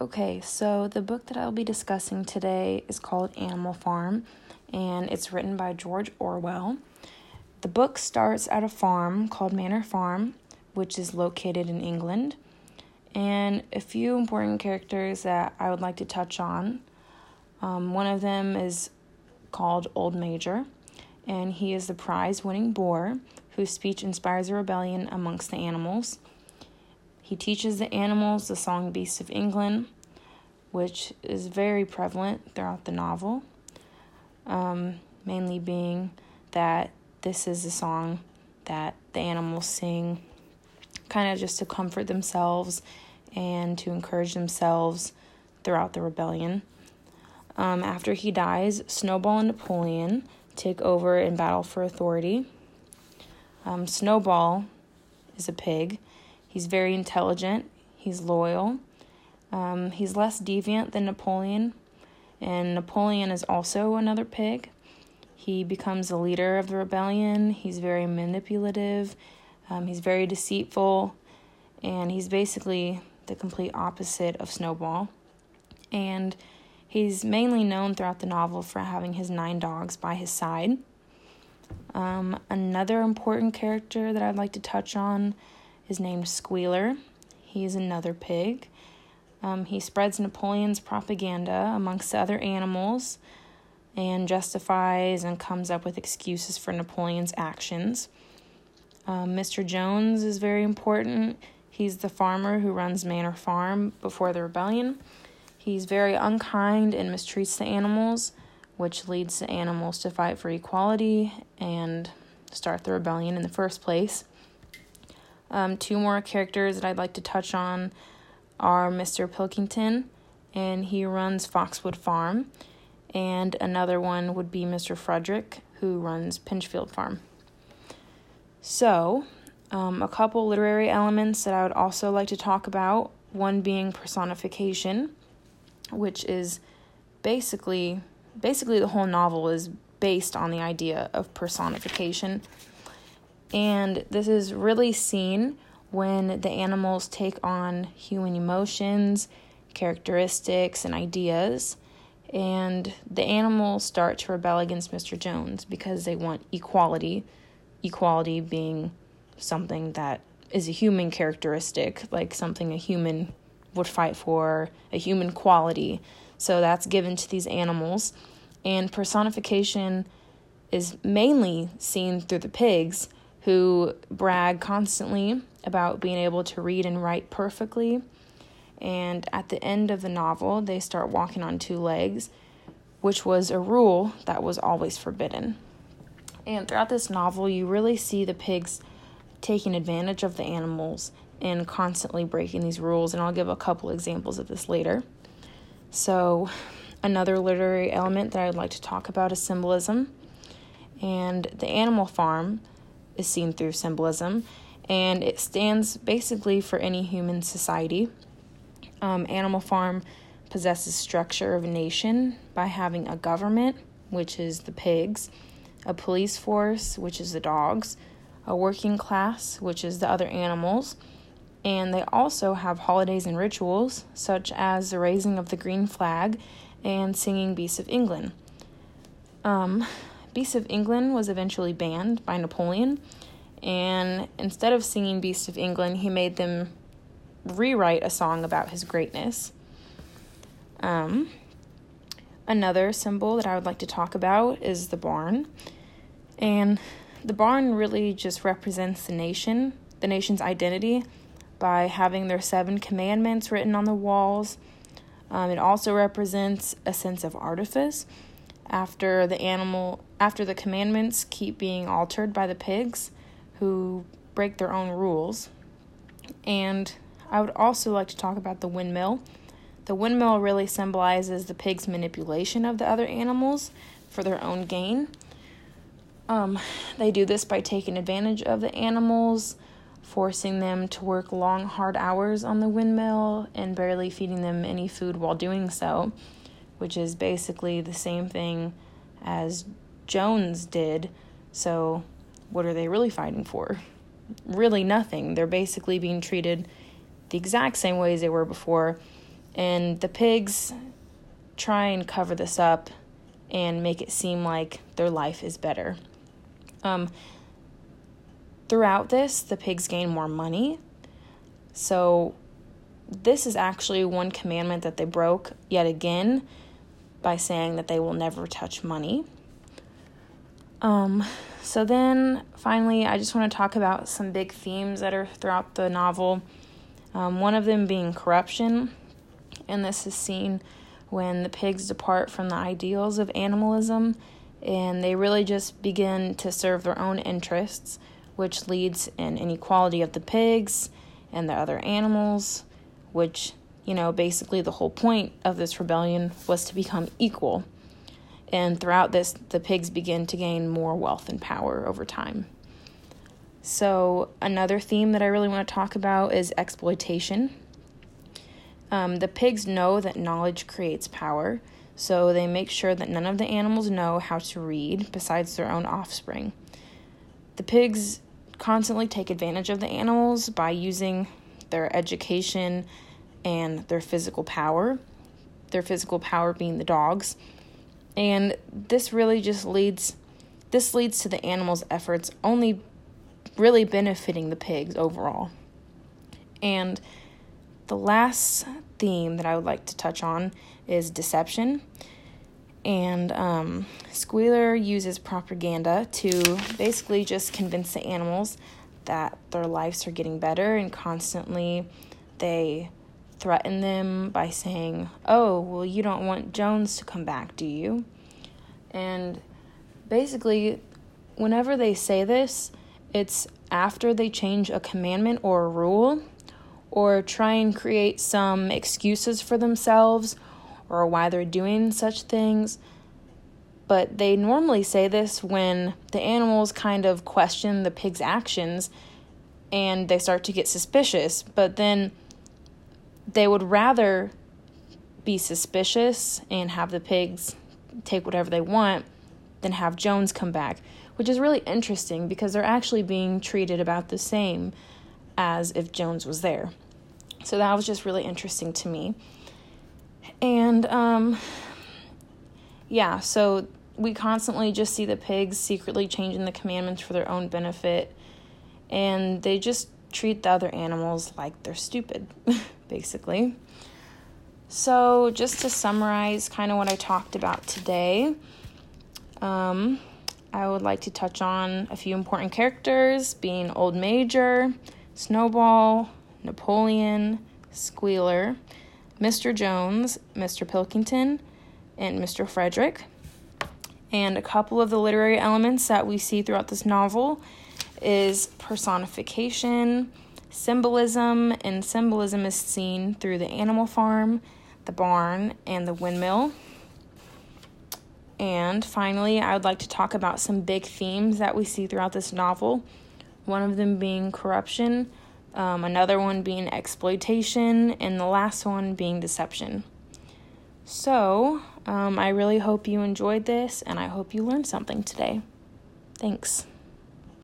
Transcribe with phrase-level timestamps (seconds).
[0.00, 4.22] Okay, so the book that I'll be discussing today is called Animal Farm,
[4.72, 6.76] and it's written by George Orwell.
[7.62, 10.34] The book starts at a farm called Manor Farm,
[10.72, 12.36] which is located in England.
[13.12, 16.78] And a few important characters that I would like to touch on.
[17.60, 18.90] Um, one of them is
[19.50, 20.64] called Old Major,
[21.26, 23.18] and he is the prize winning boar
[23.56, 26.20] whose speech inspires a rebellion amongst the animals.
[27.28, 29.84] He teaches the animals the song Beasts of England,
[30.70, 33.42] which is very prevalent throughout the novel,
[34.46, 34.94] um,
[35.26, 36.10] mainly being
[36.52, 36.88] that
[37.20, 38.20] this is a song
[38.64, 40.22] that the animals sing
[41.10, 42.80] kind of just to comfort themselves
[43.36, 45.12] and to encourage themselves
[45.64, 46.62] throughout the rebellion.
[47.58, 50.26] Um, after he dies, Snowball and Napoleon
[50.56, 52.46] take over in battle for authority.
[53.66, 54.64] Um, Snowball
[55.36, 55.98] is a pig
[56.48, 58.78] He's very intelligent, he's loyal,
[59.52, 61.74] um, he's less deviant than Napoleon,
[62.40, 64.70] and Napoleon is also another pig.
[65.36, 69.14] He becomes the leader of the rebellion, he's very manipulative,
[69.70, 71.14] um, he's very deceitful,
[71.82, 75.08] and he's basically the complete opposite of Snowball.
[75.92, 76.34] And
[76.86, 80.78] he's mainly known throughout the novel for having his nine dogs by his side.
[81.94, 85.34] Um, another important character that I'd like to touch on
[85.88, 86.96] is named Squealer.
[87.42, 88.68] He's another pig.
[89.42, 93.18] Um, he spreads Napoleon's propaganda amongst other animals
[93.96, 98.08] and justifies and comes up with excuses for Napoleon's actions.
[99.06, 99.64] Um, Mr.
[99.64, 101.42] Jones is very important.
[101.70, 104.98] He's the farmer who runs Manor Farm before the rebellion.
[105.56, 108.32] He's very unkind and mistreats the animals,
[108.76, 112.10] which leads the animals to fight for equality and
[112.52, 114.24] start the rebellion in the first place.
[115.50, 117.92] Um, two more characters that I'd like to touch on
[118.60, 119.30] are Mr.
[119.30, 120.10] Pilkington,
[120.54, 122.46] and he runs Foxwood Farm,
[123.14, 124.96] and another one would be Mr.
[124.96, 127.20] Frederick, who runs Pinchfield Farm.
[128.60, 129.24] So,
[129.70, 133.92] um, a couple literary elements that I would also like to talk about one being
[133.92, 135.10] personification,
[135.90, 136.60] which is
[137.22, 138.00] basically
[138.40, 139.68] basically the whole novel is
[140.00, 142.40] based on the idea of personification
[143.52, 145.58] and this is really seen
[145.90, 149.28] when the animals take on human emotions,
[149.74, 151.76] characteristics, and ideas.
[152.32, 155.18] And the animals start to rebel against Mr.
[155.18, 157.24] Jones because they want equality.
[157.82, 158.90] Equality being
[159.38, 160.20] something that
[160.50, 163.32] is a human characteristic, like something a human
[163.74, 166.00] would fight for, a human quality.
[166.36, 168.12] So that's given to these animals.
[168.64, 170.06] And personification
[170.70, 173.08] is mainly seen through the pigs
[173.42, 178.02] who brag constantly about being able to read and write perfectly.
[178.80, 182.30] And at the end of the novel, they start walking on two legs,
[183.00, 185.56] which was a rule that was always forbidden.
[186.46, 188.80] And throughout this novel, you really see the pigs
[189.40, 193.14] taking advantage of the animals and constantly breaking these rules.
[193.14, 195.02] And I'll give a couple examples of this later.
[195.90, 196.48] So,
[197.02, 200.12] another literary element that I would like to talk about is symbolism.
[201.00, 202.60] And the animal farm
[203.18, 204.44] is seen through symbolism,
[204.88, 208.08] and it stands basically for any human society.
[209.02, 210.02] Um, Animal Farm
[210.48, 213.76] possesses structure of a nation by having a government,
[214.08, 215.30] which is the pigs,
[215.84, 217.96] a police force, which is the dogs,
[218.46, 220.96] a working class, which is the other animals,
[221.64, 226.40] and they also have holidays and rituals, such as the raising of the green flag
[226.82, 228.32] and singing Beasts of England.
[229.44, 229.86] Um,
[230.38, 233.00] Beasts of England was eventually banned by Napoleon,
[233.60, 236.70] and instead of singing Beast of England, he made them
[237.44, 239.52] rewrite a song about his greatness.
[240.78, 241.28] Um,
[242.46, 245.48] another symbol that I would like to talk about is the barn.
[246.38, 246.78] And
[247.24, 251.02] the barn really just represents the nation, the nation's identity,
[251.58, 254.56] by having their seven commandments written on the walls.
[255.32, 258.06] Um, it also represents a sense of artifice
[258.70, 263.10] after the animal after the commandments keep being altered by the pigs
[263.58, 264.04] who
[264.34, 265.48] break their own rules.
[266.44, 266.92] And
[267.30, 269.20] I would also like to talk about the windmill.
[269.84, 273.70] The windmill really symbolizes the pig's manipulation of the other animals
[274.10, 275.08] for their own gain.
[276.28, 276.58] Um,
[276.98, 279.56] they do this by taking advantage of the animals,
[280.02, 284.88] forcing them to work long, hard hours on the windmill, and barely feeding them any
[284.88, 286.12] food while doing so,
[286.76, 288.74] which is basically the same thing
[289.24, 289.64] as
[290.08, 291.08] Jones did.
[291.52, 292.02] So,
[292.50, 293.78] what are they really fighting for?
[294.44, 295.34] Really, nothing.
[295.34, 296.66] They're basically being treated
[297.30, 298.98] the exact same way as they were before,
[299.54, 300.72] And the pigs
[301.56, 302.90] try and cover this up
[303.50, 305.96] and make it seem like their life is better.
[306.82, 307.10] Um,
[308.68, 310.78] throughout this, the pigs gain more money.
[311.72, 312.34] So,
[313.10, 316.46] this is actually one commandment that they broke yet again
[317.22, 319.24] by saying that they will never touch money.
[320.80, 321.24] Um,
[321.62, 325.74] so then finally, I just want to talk about some big themes that are throughout
[325.74, 326.42] the novel.
[327.14, 328.90] Um, one of them being corruption,
[329.66, 330.60] and this is seen
[331.10, 334.14] when the pigs depart from the ideals of animalism
[334.62, 337.98] and they really just begin to serve their own interests,
[338.36, 340.90] which leads in inequality of the pigs
[341.32, 342.64] and the other animals,
[343.12, 343.52] which,
[343.84, 347.64] you know, basically the whole point of this rebellion was to become equal.
[348.52, 352.46] And throughout this, the pigs begin to gain more wealth and power over time.
[353.62, 357.50] So, another theme that I really want to talk about is exploitation.
[358.90, 361.60] Um, the pigs know that knowledge creates power,
[361.94, 365.70] so they make sure that none of the animals know how to read besides their
[365.70, 366.52] own offspring.
[367.56, 368.20] The pigs
[368.56, 371.26] constantly take advantage of the animals by using
[371.70, 372.86] their education
[373.44, 374.98] and their physical power,
[375.70, 377.36] their physical power being the dogs.
[378.18, 380.16] And this really just leads
[380.72, 382.80] this leads to the animals' efforts only
[383.56, 385.50] really benefiting the pigs overall.
[386.60, 387.00] And
[387.86, 388.66] the last
[388.98, 390.52] theme that I would like to touch on
[390.86, 391.80] is deception.
[392.84, 398.58] And um, Squealer uses propaganda to basically just convince the animals
[399.06, 401.88] that their lives are getting better, and constantly
[402.38, 402.90] they
[403.38, 408.04] threaten them by saying, Oh, well, you don't want Jones to come back, do you?
[408.90, 409.40] And
[410.08, 410.80] basically,
[411.36, 412.72] whenever they say this,
[413.12, 416.22] it's after they change a commandment or a rule
[416.90, 420.36] or try and create some excuses for themselves
[420.88, 422.78] or why they're doing such things.
[423.86, 428.90] But they normally say this when the animals kind of question the pig's actions
[429.72, 431.42] and they start to get suspicious.
[431.42, 432.12] But then
[433.30, 434.30] they would rather
[435.24, 437.54] be suspicious and have the pigs
[438.04, 439.04] take whatever they want
[439.60, 440.78] than have Jones come back,
[441.16, 444.72] which is really interesting because they're actually being treated about the same
[445.36, 446.70] as if Jones was there.
[447.44, 449.14] So that was just really interesting to me.
[450.40, 451.38] And um
[452.88, 453.66] yeah, so
[453.96, 458.14] we constantly just see the pigs secretly changing the commandments for their own benefit
[458.88, 462.26] and they just treat the other animals like they're stupid,
[462.88, 463.54] basically.
[464.68, 468.34] So, just to summarize kind of what I talked about today,
[469.40, 469.98] um,
[470.52, 474.72] I would like to touch on a few important characters being Old Major,
[475.14, 476.10] Snowball,
[476.42, 477.38] Napoleon,
[477.72, 478.56] Squealer,
[479.20, 479.54] Mr.
[479.54, 480.66] Jones, Mr.
[480.66, 481.40] Pilkington,
[481.96, 482.48] and Mr.
[482.48, 483.04] Frederick.
[484.12, 487.40] And a couple of the literary elements that we see throughout this novel
[488.00, 490.12] is personification,
[490.50, 494.40] symbolism, and symbolism is seen through the animal farm,
[494.84, 496.52] the barn, and the windmill.
[498.38, 502.12] And finally, I would like to talk about some big themes that we see throughout
[502.12, 502.84] this novel.
[503.44, 505.10] One of them being corruption,
[505.54, 509.84] um, another one being exploitation, and the last one being deception.
[510.84, 515.42] So, um, I really hope you enjoyed this, and I hope you learned something today.
[516.14, 516.66] Thanks.